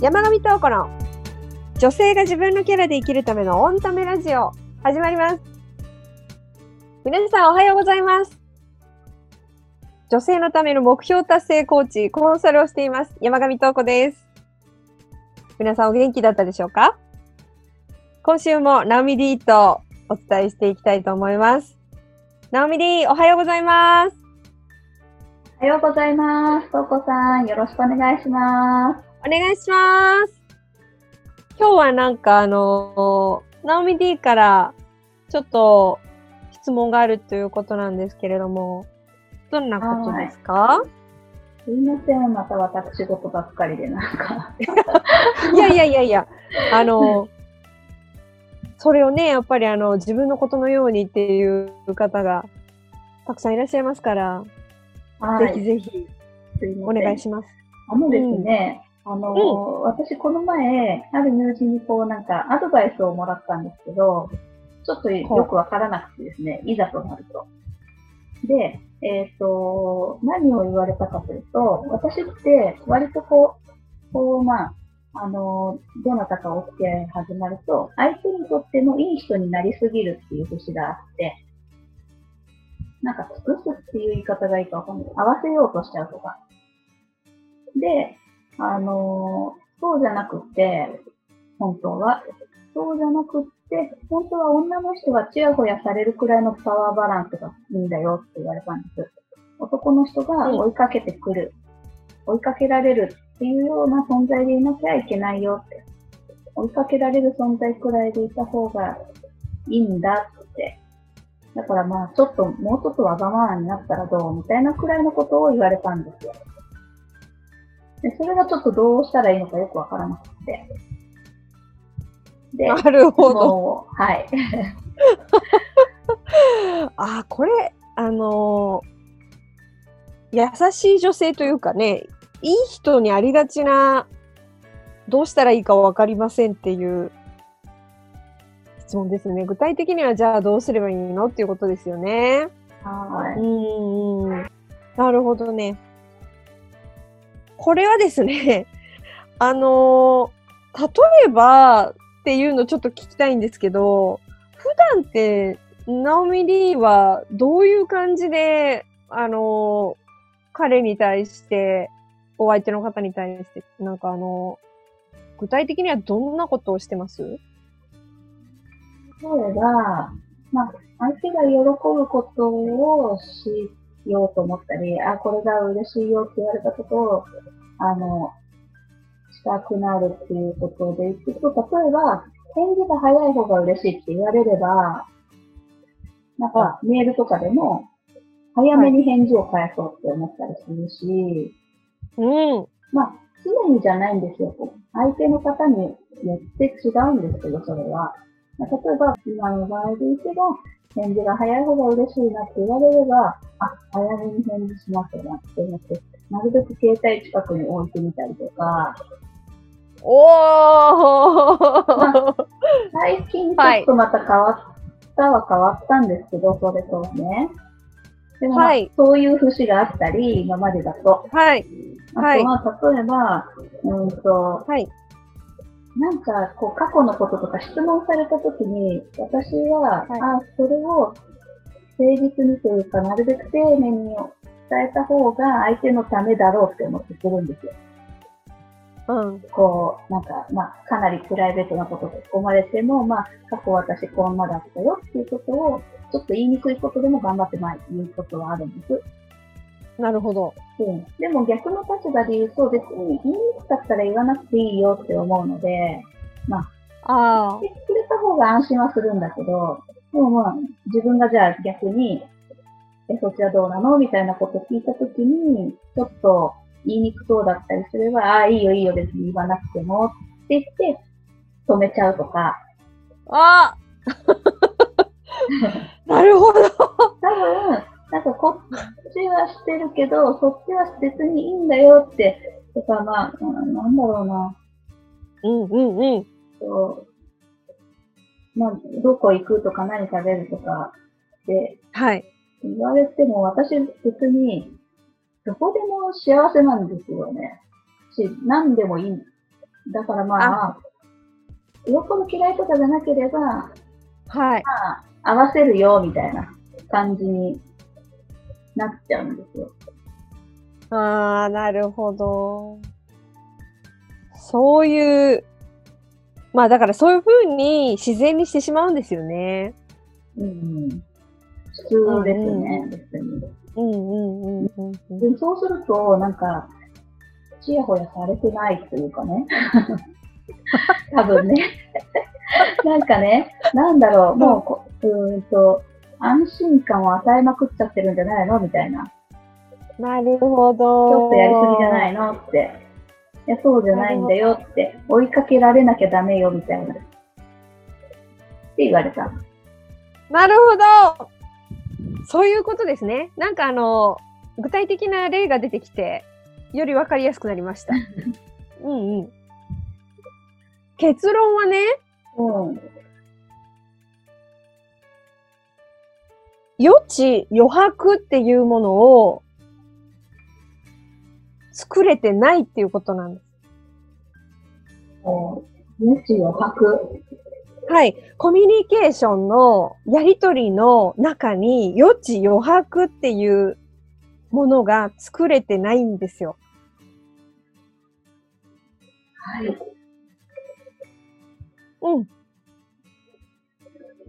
[0.00, 0.88] 山上東子の
[1.78, 5.40] 女性が自分のキャラで生きるためのオンタメラジオ始まります。
[7.04, 8.40] 皆さんおはようございます。
[10.08, 13.14] 女性のための目標達成コーチ、コンサルをしています。
[13.20, 14.26] 山上東子です。
[15.58, 16.96] 皆さんお元気だったでしょうか？
[18.22, 21.76] 今週もナオミ D とお伝えしていきたいと思います。
[22.50, 24.16] ナオミ D、おはようございます。
[25.58, 26.72] おはようございます。
[26.72, 29.09] とうこさん、よろしくお願いします。
[29.26, 30.40] お願いします。
[31.58, 34.72] 今日はなんかあの、ナオミ D から
[35.28, 35.98] ちょっと
[36.52, 38.86] 質問があるということなんですけれども、
[39.50, 40.80] どんなことですか？
[41.66, 44.54] すいません、また私事ばっかりでなんか。
[45.54, 46.26] いやいやいやいや、
[46.72, 47.28] あの、
[48.78, 52.46] それをね、やっぱりあの、自分のことのようにっていう方が
[53.26, 54.44] たくさんいらっしゃいますから、
[55.38, 56.06] ぜひぜひ
[56.82, 57.48] お願いします。
[57.90, 58.80] あのですね、
[59.12, 64.30] あの、私この前、ある友人にこうなんかアドバイスをもらったんですけど、
[64.84, 67.46] ちょっとよくわからなくてですね、いざとなると。
[68.46, 73.56] で、えっ、と、何を言われたかというと、私って割とこ
[74.10, 74.74] う、こうまあ、
[75.14, 81.34] あの、どなたかお付き合いが始まると、相手にとってのいい人になりすぎるっていう節があって、
[83.02, 85.12] なんか尽くすっていう言い方がいいかわかんない。
[85.16, 86.38] 合わせようとしちゃうとか。
[87.74, 88.16] で、
[88.60, 91.00] あのそうじゃなくって、
[91.58, 92.22] 本当は。
[92.74, 99.10] そうじゃなくって、本当は女の人がチヤホヤされるくらいのパワーバランスがいいんだよって言われたんです。
[99.58, 101.52] 男の人が追いかけてくる、
[102.26, 105.84] 追いかけられるっていうような存在でいなきゃいけないよって。
[106.54, 108.98] 追いかけられる存在くらいでいた方が
[109.68, 110.78] いいんだって。
[111.54, 116.32] だからまあ、ちょっと、もうちょっとわがままになったらどうみたいなくらいのことを言われたんですよ。
[118.02, 120.68] で、それがちょっとどうしたらいいのかよくわからなくて。
[122.54, 123.86] で、なるほど。
[123.96, 124.26] はい。
[126.96, 128.90] あ、これ、あのー
[130.32, 132.04] 優しい女性というかね、
[132.40, 134.06] いい人にありがちな、
[135.08, 137.10] どうしたらいいかわかりませんっていう
[138.78, 139.44] 質問ですね。
[139.44, 142.48] 具体的にはじゃあどうすればいいのっていうことですよね。
[142.84, 143.40] はい。
[143.40, 144.50] うーん。
[144.96, 145.76] なるほどね。
[147.62, 148.66] これはですね、
[149.38, 150.40] あのー
[150.78, 150.86] 例
[151.26, 151.94] えばっ
[152.24, 154.20] ていうのちょっと聞きたいんですけど、
[154.56, 160.00] 普段って、ナオミ D はどういう感じで、あのー
[160.52, 161.90] 彼に対して、
[162.38, 164.58] お相手の方に対して、なんかあの
[165.38, 167.22] 具体的にはどんなことをしてます？
[167.22, 167.38] 例え
[169.54, 170.12] ば、
[170.52, 173.70] まあ、相手が喜ぶことをし
[174.06, 177.24] ようと思ったり、あ、これが嬉しいよって言われたことを、
[177.78, 178.30] あの、
[179.32, 182.24] したくなるっていうことでいくと、例えば、
[182.54, 185.06] 返事が早い方が嬉しいって言われれば、
[186.38, 187.84] なんかメールとかでも、
[188.54, 191.54] 早めに返事を返そうって思ったりするし、
[192.16, 192.22] う
[192.62, 192.66] ん。
[192.92, 194.54] まあ、常にじゃないんですよ。
[194.92, 195.98] 相手の方によ
[196.34, 198.14] って違うんですけど、それは。
[198.58, 200.44] まあ例えば、今の場合で言けば、
[200.94, 208.94] 返事が早い方が嬉しいなって言われれば、あ、早めに返事しなきゃなって思って、なるべく携帯近くに置いてみたりとか、
[210.02, 212.46] おー
[212.92, 217.50] 最近ちょっとまた変わったは変わったんですけど、それとはね。
[218.40, 221.26] でも、まあはいそういう節があったり、今までだと。
[221.30, 221.66] はい。
[222.14, 223.46] あとはいは、例えば、
[223.84, 224.88] うんと、はい。
[225.96, 231.14] なんか、こう、過去のこととか質問されたときに、私は、はいあ、それを
[231.98, 234.14] 誠実にというか、なるべく丁寧に
[234.70, 237.72] 伝えた方が相手のためだろうって思ってするんですよ。
[239.08, 239.40] うん。
[239.50, 245.82] こう、なんか、まあ、かなりプライベートなことが込まれても、まあ、過去私こんなだったよっていうことを、
[246.12, 249.02] ちょっと言いにくいことでも頑張ってまい言うことはあるんです。
[250.00, 250.54] なるほど。
[250.78, 256.02] うん、でも逆の立場で言うと、別に言いにくかったら言わなくていいよって思うので、
[257.02, 259.82] あ言ってくれた方が安心はするんだけど、
[260.12, 260.54] でもまあ、
[260.86, 262.22] 自分がじゃあ逆に、
[263.08, 266.54] え、そっちはどうなのみたいなことを聞いたときに、ちょっと
[266.86, 270.10] 言いにくそうだったりすれば、ああ、いいよいいよ別に言わなくてもっ
[270.48, 270.62] て言っ
[270.96, 271.00] て、
[271.68, 272.56] 止めちゃうとか、
[273.28, 273.74] あ。
[273.74, 273.76] あ
[276.06, 276.60] なるほど。
[276.60, 276.70] 多
[277.20, 284.56] 分、なんかこっちはしてるけど、そっちは別にいいんだよって、とかまあ、うんなんだろうな、
[285.44, 286.26] うんうんうん。
[286.60, 288.72] そうまあ、
[289.02, 290.92] どこ行くとか何食べるとか
[291.42, 292.24] ってはい。
[292.62, 294.76] 言われても、私別に、
[295.46, 297.60] どこでも幸せなんですよね。
[298.12, 299.12] し、何でもいい。
[299.92, 300.78] だからまあ、
[301.86, 303.70] よっぽど嫌いとかじゃなければ、
[304.28, 304.62] はい。
[304.64, 306.52] まあ、合わせるよ、みたいな
[306.90, 307.60] 感じに
[308.80, 309.70] なっちゃうんですよ。
[310.90, 312.78] ああ、なるほど。
[314.34, 315.44] そういう、
[316.52, 319.74] まあだからそういうふうに自然にしてしまうんですよね。
[320.36, 320.88] うん。
[320.88, 323.60] 普通ですね、別に。
[323.76, 325.20] うんうんうんうんうん。
[325.20, 326.68] でそうすると、なんか、
[327.60, 329.46] ちやほやされてないというかね。
[331.14, 331.54] 多分ね。
[332.84, 335.82] なんかね、なんだろう、もうこ、うーんと、
[336.20, 338.60] 安心感を与えまくっちゃってるんじゃないの？
[338.60, 339.10] みたいな。
[339.98, 341.10] なるほど。
[341.10, 342.32] ちょっとやりすぎじゃないの？
[342.32, 342.70] って。
[343.46, 344.98] いや、そうじゃないんだよって。
[345.08, 346.94] 追いかけられなきゃダメよ、みたいな。
[346.94, 347.04] って
[348.84, 349.32] 言われた。
[350.30, 351.28] なるほど。
[352.26, 353.30] そういうことですね。
[353.36, 354.18] なんかあの、
[354.58, 356.24] 具体的な例が出てきて、
[356.72, 357.94] よりわかりやすくなりました。
[358.84, 359.32] うんうん。
[360.98, 361.78] 結論はね、
[362.36, 362.80] うん。
[366.82, 369.42] 余地、余白っていうものを
[371.72, 373.46] 作れてないっていうことなんです。
[375.22, 375.64] も
[376.00, 377.22] う、無知を吐く。
[377.90, 378.16] はい。
[378.38, 383.76] コミュニケーションのやりとりの中に余地、余白っていう
[384.50, 386.56] ものが作れてないんですよ。
[389.34, 389.78] はい。
[392.02, 392.28] うん。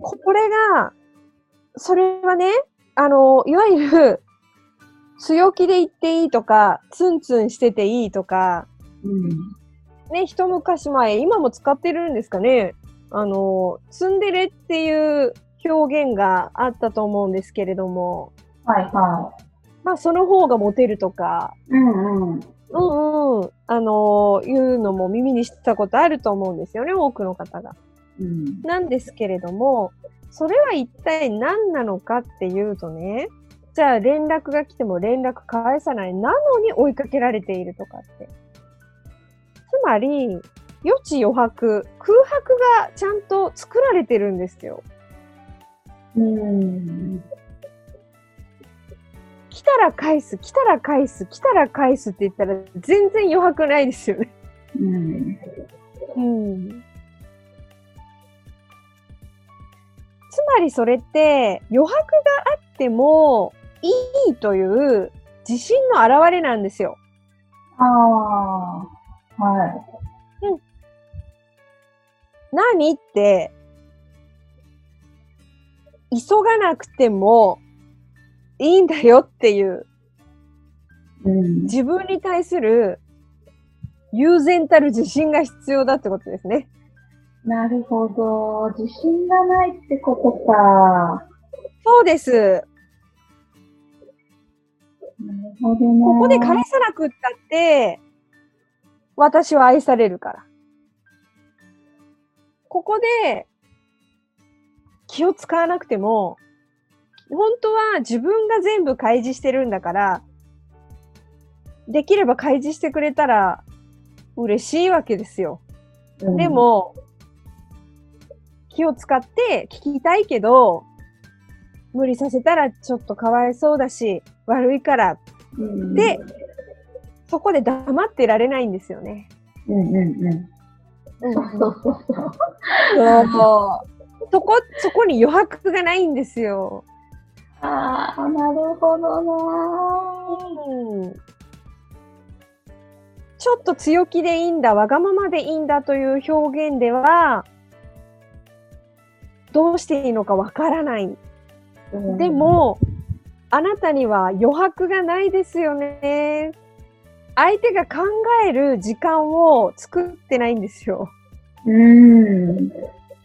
[0.02, 0.94] これが、
[1.76, 2.50] それはね、
[2.96, 4.24] あの、いわゆる、
[5.20, 8.68] 強気で言っていいとか、ツンツンしてていいとか、
[9.04, 9.30] うん。
[10.12, 12.74] ね、一昔前、今も使ってるんですかね。
[13.12, 15.34] あの、ツンデレっていう
[15.64, 18.34] 表現があったと思うんですけれども、
[18.66, 19.32] はいは
[19.84, 21.74] まあ、その方がモテるとか、い。
[21.74, 22.40] うんうん。
[22.74, 27.76] うんうん、あの、いうのも耳にしたことあると思うんですよね、多くの方が。
[28.20, 28.62] うん。
[28.62, 29.92] なんですけれども、
[30.32, 33.28] それは一体何なのかっていうとね、
[33.74, 36.14] じゃあ連絡が来ても連絡返さない。
[36.14, 38.28] なのに追いかけられているとかって。
[39.70, 40.28] つまり、
[40.84, 44.84] 余地余白、空白がちゃんと作られてるんですよ。
[46.18, 47.24] うん。
[49.50, 54.30] 来たら返す、来たら返す、来たら返すって言ったら全然余白ないですよね。
[54.80, 55.40] うん。
[56.16, 56.84] うん。
[60.52, 61.98] つまりそれって余白が
[62.54, 65.12] あってもいいという
[65.48, 66.98] 自信の表れなんですよ。
[67.78, 69.44] ああ。
[69.44, 69.92] はい。
[72.52, 73.54] 何って、
[76.12, 77.60] 急がなくても
[78.60, 79.86] いいんだよっていう
[81.24, 81.62] うん。
[81.62, 83.00] 自分に対する
[84.12, 86.68] 悠然たる自信が必要だってことですね。
[87.46, 88.72] なるほど。
[88.78, 91.28] 自信がないってことか。
[91.84, 92.32] そうです。
[95.20, 96.04] なるほどね。
[96.04, 98.00] ここで返さなくったって、
[99.16, 100.46] 私は愛されるから。
[102.68, 103.48] ここで
[105.08, 106.38] 気を使わなくても、
[107.30, 110.22] 本当は自分が全部開示してるんだから、
[111.88, 113.64] できれば開示してくれたら
[114.38, 115.60] 嬉しいわけですよ。
[116.22, 116.94] うんで、も、
[118.76, 120.84] 気を使って聞きたいけど、
[121.94, 125.18] 無理させたらちょっとかわいそうだし、悪いから
[125.58, 126.20] うん、で、
[127.28, 129.28] そこで黙ってられないんですよね。
[129.68, 131.34] うんうんうん。
[131.34, 132.04] そうそうそう。
[133.32, 133.82] そ
[134.24, 136.84] うそこ、そこに余白がないんですよ。
[137.62, 139.32] ああ、なるほどな
[140.68, 141.14] うん
[143.38, 147.44] ちょっと強気でいいんだ、わがままでいいんだという表現では、
[149.52, 151.18] どうしていいのかわからない。
[151.94, 152.18] ー。
[152.18, 152.80] でも、
[153.50, 156.54] あなたには余白がないですよね。
[157.36, 158.04] 相手が考
[158.46, 161.10] える時間を作ってないんですよ。
[161.66, 162.72] うん。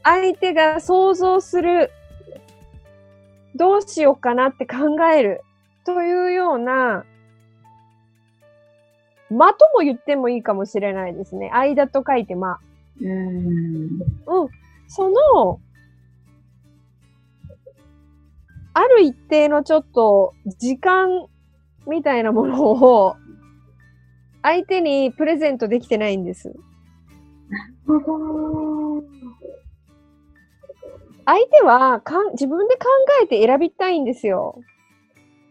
[0.03, 1.91] 相手が想像する、
[3.55, 5.43] どうしようかなって考える
[5.85, 7.05] というような、
[9.31, 11.51] 間とも言ってもいいかもしれないですね。
[11.53, 12.59] 間と書いて間。
[13.01, 13.09] うん。
[13.09, 14.49] うん。
[14.89, 15.61] その、
[18.77, 21.09] ある一定のちょっと時間
[21.87, 23.17] みたいなものを
[24.43, 26.55] 相手にプレゼントできてないんです。
[31.25, 32.85] 相手はかん自分で考
[33.23, 34.61] えて選びたいんですよ。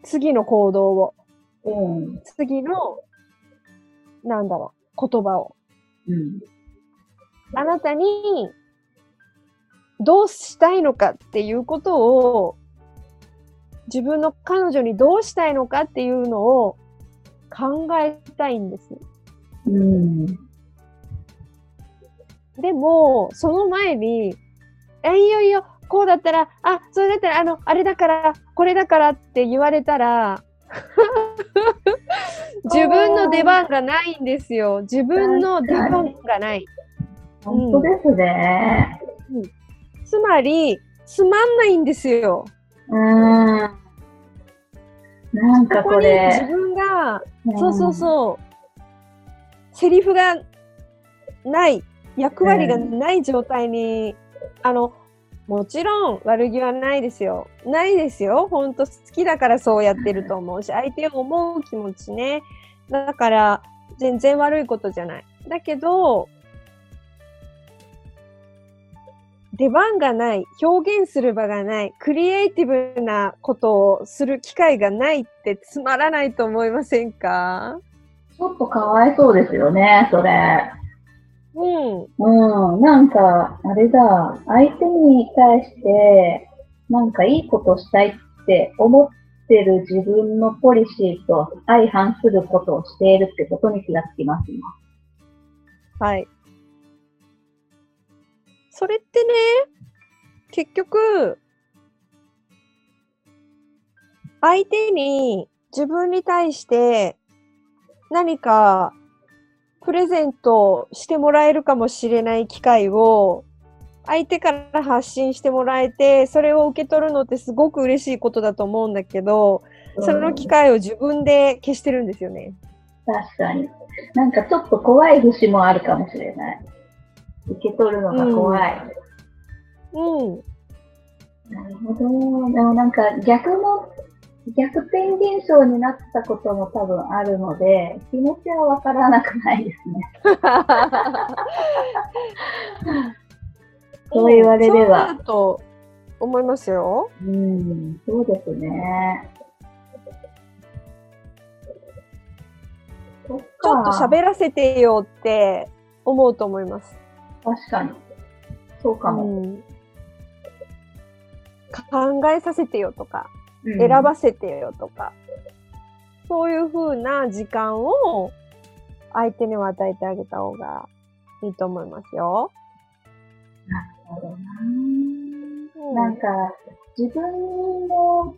[0.04, 1.16] 次の行動を。
[1.64, 2.22] うん。
[2.38, 3.00] 次の、
[4.24, 5.56] なんだろう、言葉を。
[6.08, 6.42] うん。
[7.56, 8.06] あなたに
[10.00, 12.58] どうしたいのかっていうことを
[13.88, 16.78] 自分の彼女にどうしたいのかっていうのを
[17.50, 18.90] 考えたいんです。
[19.68, 20.26] うん。
[22.62, 24.36] でも、その前に、
[25.04, 30.44] え、いいよいいよ、こうだったら、あ、それだったら、あの、あれだから、これだからって言われたら、
[32.66, 34.82] 自分の出番がないんですよ。
[34.82, 36.66] 自分の出番がない。
[37.44, 39.00] 本当ですね。
[40.06, 42.46] つまり、つまんないんですよ。
[42.90, 43.86] うん。
[45.34, 46.30] なんかここにこれ。
[46.42, 47.22] 自分が、
[47.58, 50.38] そうそうそう、セリフが
[51.44, 51.84] ない、
[52.18, 54.16] 役割がない状態に、
[54.64, 54.94] あの、
[55.48, 57.48] もちろん悪気はないですよ。
[57.66, 58.48] ないですよ。
[58.50, 62.42] 本当好きだからそうやってると思うし、相手を思う気持ちね。
[62.90, 63.64] だから、
[63.98, 65.26] 全然悪いことじゃない。
[65.48, 66.28] だけど、
[69.58, 77.80] 出番がない、表現する場がない、クリエイティブなことをする機会がないってつまらないと思いませんか？
[78.38, 80.72] ちょっとかわいそうですよね、それ。
[81.56, 82.08] うん。
[82.20, 82.82] うん。
[82.82, 84.38] なんか、あれだ。
[84.46, 86.50] 相手に対して、
[86.90, 89.08] なんかいいことしたいって思っ
[89.48, 94.68] てる自分のポリシーと相反することをしているってことに気がつきます、今。
[96.06, 96.28] はい。
[98.78, 99.34] それってね、
[100.52, 101.40] 結局、
[104.42, 107.16] 相手に自分に対して
[108.12, 108.92] 何か
[109.82, 113.46] プレゼントしてもらえるかもしれない機会を
[114.06, 119.64] 相手から発信してもらえて、それを受け取るのってすごく嬉しいことだと思うんだけど、
[120.02, 122.52] その機会を自分で消してるんですよね。
[123.06, 123.70] 確かに。
[124.16, 126.60] なんかちょっと怖い節もあるかもしれない。
[127.48, 128.82] 受け取るのが怖い。
[129.94, 130.44] うん。
[131.50, 132.00] なるほど。
[132.52, 133.88] でもなんか逆の、
[134.56, 140.02] 逆転現象になったことも多分あるので、気持ちはわからなくないですね。
[144.12, 145.62] そう言われればそうだと
[146.20, 147.10] 思いますよ。
[147.22, 149.32] うん、そうですね。
[153.28, 153.40] ちょっ
[153.86, 155.68] と喋らせてよって
[156.06, 157.05] 思うと思います。
[157.46, 157.92] 確かに。
[158.82, 159.24] そうかも。
[159.24, 159.64] うん
[161.92, 163.30] 考えさせてよとか、
[163.66, 165.12] うん選ばせてよとか、
[166.28, 168.32] そういう風な時間を
[169.12, 170.88] 相手には与えてあげた方が
[171.42, 172.52] いいと思いますよ。
[173.68, 174.38] なるほどな。
[174.62, 176.28] うんなんか、
[176.98, 178.36] 自分の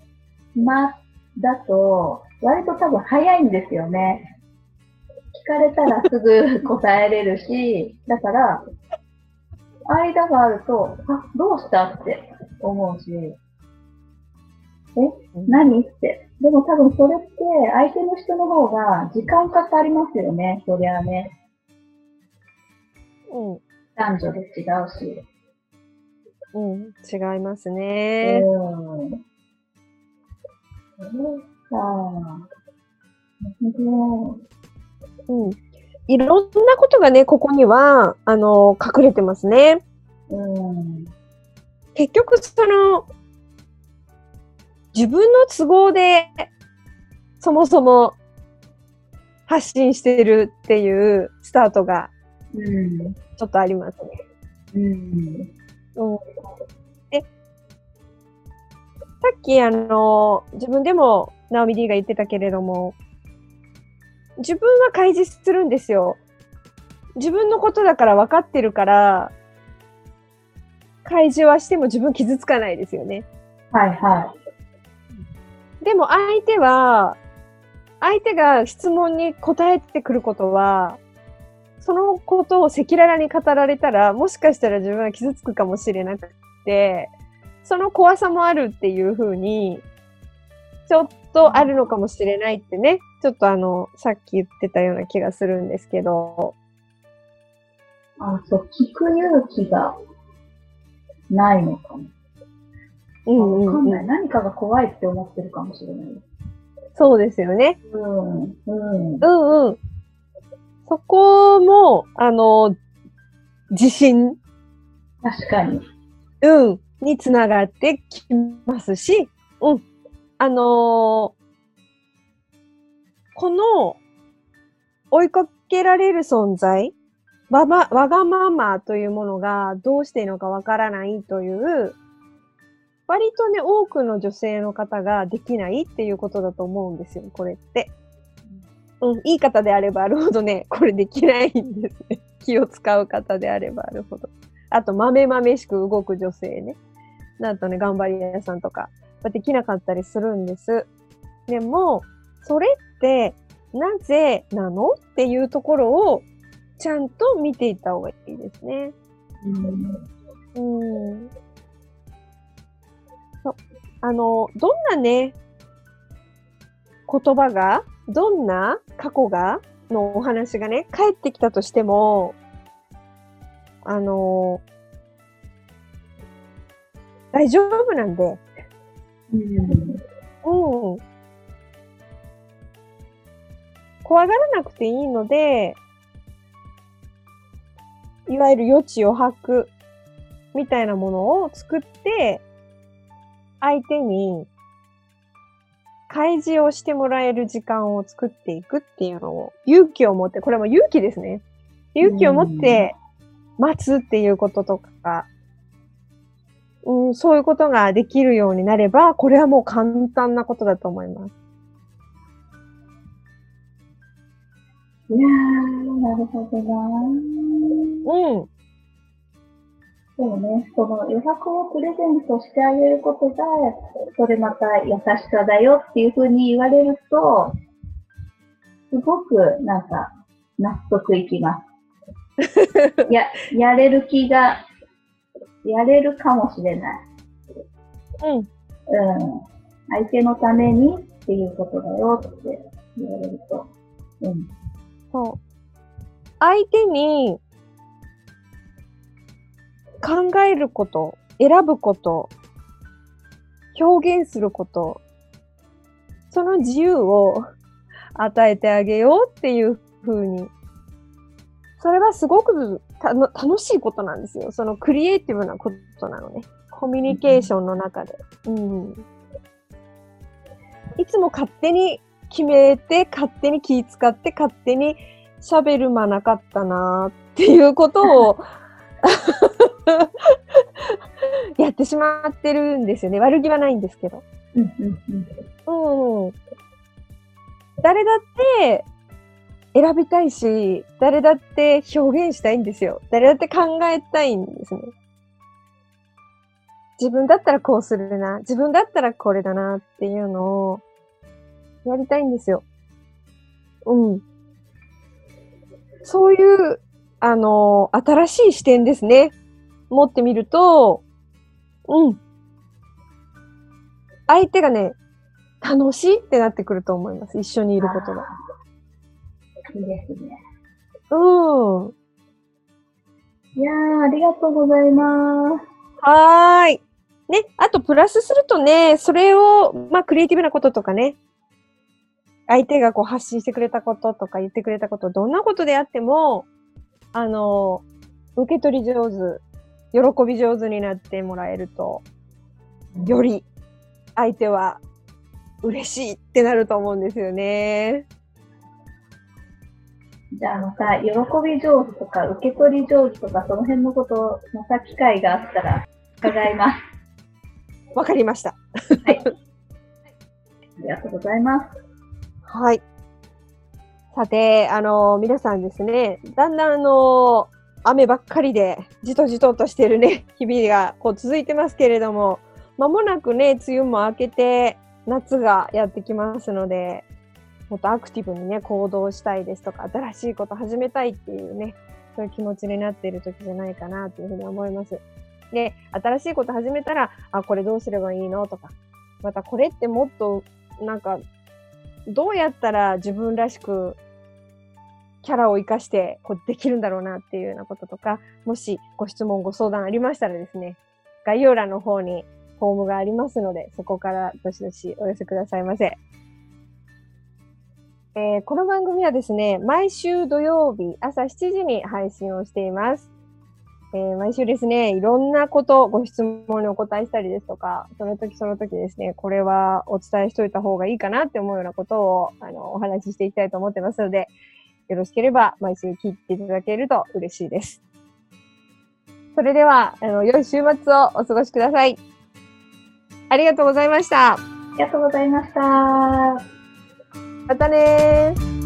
[0.55, 0.97] 間
[1.39, 4.36] だと、割と多分早いんですよね。
[5.47, 8.65] 聞かれたらすぐ答えれるし、 だから、
[9.87, 13.37] 間があると、あ、どうしたって思うし、え、
[15.47, 16.27] 何って。
[16.41, 17.27] でも多分それって
[17.71, 21.31] 相手の人の方が時間かかりますよね、そりゃね。
[23.31, 23.59] うん、
[23.95, 25.23] 男女で違うし。
[26.53, 28.39] うん、違いますうね。
[28.39, 28.41] ん。
[28.43, 29.09] そ
[31.35, 31.75] うか。
[33.61, 34.39] なるほ
[35.27, 35.49] うん。
[36.07, 39.83] いろんなことがね、ここには、あの、隠れてますね。
[40.29, 40.37] ど。
[40.37, 41.05] うん。
[41.93, 43.05] 結局、その、
[44.95, 46.27] 自分の都合で、
[47.39, 48.13] そもそも
[49.45, 52.09] 発信してるっていうスタートが
[52.55, 53.13] うん。
[53.13, 54.25] ちょっとありますね。
[54.75, 55.51] うん。
[55.95, 56.19] うん、
[57.11, 57.27] え、さ
[59.37, 62.93] っきあの、自分でも、ナオミ D が言ってたけれども、
[64.37, 66.17] 自分は開示するんですよ。
[67.15, 69.31] 自分のことだから分かってるから、
[71.03, 73.23] 開示はしても自分傷つかないですよね。
[73.71, 74.33] はいは
[75.83, 77.17] でも相手は、
[77.99, 80.97] 相手が質問に答えてくることは、
[81.79, 86.29] そのことを赤裸々に語られたら、もしかしたら自分は傷つくかもしれなく
[86.65, 87.09] て、
[87.63, 89.81] その怖さもあるっていうふうに、
[90.87, 96.55] ちょっとあるのかもしれないってね、ちょっとあの、さっき言ってたような気がするんですけど、
[98.17, 98.21] い。
[98.23, 99.95] あ、そう、聞く勇気が
[101.29, 102.05] ないのかも。
[103.27, 103.99] うんわかない。
[103.99, 106.07] うんんうん、何かが怖いって思ってるかもしれない。
[106.95, 107.77] そうですよね。
[107.93, 108.43] うん。
[108.43, 109.19] うん。
[109.21, 109.77] うんうん。
[110.89, 112.75] そこも、あの、
[113.69, 114.37] 自信
[115.21, 115.81] 確かに。
[116.41, 118.25] うん、につながってき
[118.65, 119.29] ますし、
[119.61, 119.83] うん、
[120.39, 121.35] あの
[123.35, 123.97] この
[125.11, 126.93] 追いかけられる存在
[127.49, 131.93] わま、わがままというものがどうしていいのかわからないという、
[133.07, 137.89] 割とね、多くの女性の方ができないっていうことだと思うんですよ、これって。
[138.99, 142.19] うん、いい方であればあるほどね、これできないんですね。
[142.43, 144.27] 気を使う方であればあるほど。
[144.69, 146.75] あと、まめまめしく動く女性ね。
[147.39, 148.89] なんとね、頑張り屋さんとか、
[149.23, 150.85] できなかったりするんです。
[151.47, 152.01] でも、
[152.43, 153.33] それって、
[153.73, 156.21] なぜなのっていうところを、
[156.79, 158.93] ちゃんと見ていった方がいいですね。
[160.55, 161.29] うんうん。
[163.43, 163.55] そう。
[164.01, 165.33] あの、どんなね、
[167.11, 172.35] 言葉が、どんな過去が、のお話がね、返ってきたとしても、
[173.83, 174.61] あの、
[177.31, 178.37] 大丈夫なんで、
[179.33, 180.97] うんうん。
[184.03, 185.75] 怖がらなくていいので、
[188.29, 189.69] いわゆる余地を吐く
[190.53, 192.41] みたいなものを作って、
[193.59, 194.47] 相手に
[196.07, 201.41] 開示をしてもらえる時間を作っていくっていうのを勇気を持って、これも勇気ですね。
[201.93, 202.95] 勇気を持って
[203.57, 205.25] 待つっていうこととか、
[206.87, 211.33] うん、そういうことができるようになれば、これはもう簡単なことだと思います。
[215.09, 218.39] いやー、なるほどなー。
[218.39, 218.49] うん。
[220.15, 223.35] そうね、その余白をプレゼントしてあげることが、
[224.15, 227.51] それまた優しさだよっていうふうに言われると、
[228.89, 230.13] すごくなんか
[230.57, 231.61] 納得いきま
[232.37, 233.07] す。
[233.11, 234.65] や、やれる気が、
[235.67, 236.99] やれるかもしれない。
[238.23, 238.37] うん。
[238.37, 238.45] うん。
[239.89, 242.59] 相手のためにっていうことだよって
[242.97, 243.67] 言われると。
[244.21, 244.49] うん。
[245.11, 245.39] そう。
[246.39, 247.39] 相手に
[250.01, 252.29] 考えること、選ぶこと、
[253.79, 255.01] 表現すること、
[256.29, 257.45] その自由を
[258.13, 260.47] 与えてあげようっていう風に。
[261.79, 264.51] それはすごくたの楽しいことなんですよ。
[264.51, 266.41] そのクリエイティブなことなのね。
[266.71, 268.15] コミュニケーションの中で。
[268.47, 269.05] うん。
[270.97, 274.95] いつも勝手に決めて、勝手に気使って、勝手に
[275.41, 278.37] 喋る間なかったなっていうことを
[281.57, 283.19] やってしまってるんですよね。
[283.19, 284.23] 悪気はないんですけど。
[284.55, 284.71] うん。
[287.81, 288.17] 誰だっ
[288.59, 288.83] て
[289.77, 292.99] 選びたいし、誰だって表現したいんですよ。
[293.11, 294.81] 誰だって考えたいんですね。
[296.99, 298.39] 自分だったらこうするな。
[298.39, 300.79] 自分だったらこれだなっていうのを
[301.85, 302.63] やりたいんですよ。
[303.85, 304.21] うん。
[306.01, 306.79] そういう、
[307.19, 309.29] あの、新しい視点ですね。
[309.89, 311.03] 持ってみると、
[311.87, 312.19] うん。
[314.25, 314.93] 相手がね、
[315.61, 317.37] 楽しいってなってくると思います。
[317.37, 318.25] 一緒にいることが。
[319.77, 320.37] いいですね。
[321.11, 321.93] うん。
[323.55, 325.65] いやー、ありがとうございます。
[326.01, 326.81] はーい。
[327.29, 331.15] ね、あとプラスするとね、それを、まあ、クリエイティブなこととかね、
[332.47, 336.45] 相手がこう発信してくれたこととか言ってくれたこと、どんなことであっても、
[337.11, 337.81] あの、
[338.35, 339.41] 受け取り上手、
[339.91, 342.01] 喜び上手になってもらえると、
[343.05, 343.43] より
[344.15, 344.79] 相手は
[345.61, 348.05] 嬉しいってなると思うんですよね。
[350.33, 351.09] じゃあまた、喜
[351.43, 355.87] び上手とか、受け取り上手とか、その辺のこと、また機会があったら
[356.17, 356.77] 伺います。
[357.95, 358.49] わかりました。
[358.49, 358.53] あ
[360.81, 361.83] りがとうございます。
[362.43, 362.81] はい。
[364.15, 367.47] さて、あの、皆さんですね、だんだんあの、
[367.83, 372.39] 雨ばっかりで、じとじととしてるね、日々がこう続いてますけれども、
[372.77, 377.05] まもなくね、梅雨も明けて、夏がやってきますので、
[377.69, 381.75] もっとアクティブにね、行動したいですとか、新しいこと始めたいっていうね、
[382.15, 384.99] そういう気持ちになっている時じゃないかなというふうに思います。
[385.51, 388.69] で、新しいこと始めたら、あ、これどうすればいいのとか、
[389.21, 390.43] またこれってもっと、
[390.81, 391.19] なんか、
[392.07, 393.97] どうやったら自分らしく
[395.27, 400.77] キャラを活かしてこうできるんだろうなっていうようなこととか、もしご質問、ご相談ありましたらですね、
[401.25, 402.23] 概要欄の方に
[402.59, 405.97] フォームがありますので、そこからどしどしお寄せくださいませ。
[408.17, 413.11] えーこの番組はですね、毎週土曜日朝7時に配信をしています。
[413.93, 424.27] えー毎週ですね、いろんなこと、ご質問にお答えしたりですとか、その時その時ですね、これはお伝えしといた方がいいかなって思うようなことを、あの、お話ししていきたいと思ってますので、
[424.87, 427.83] よろしければ毎週聞いていただけると嬉しいです。
[429.35, 431.95] それでは、あの、良い週末をお過ごしください。
[433.29, 434.33] ありがとうございました。
[434.33, 434.37] あ
[434.71, 436.56] りがとうございました。
[437.47, 438.56] またね。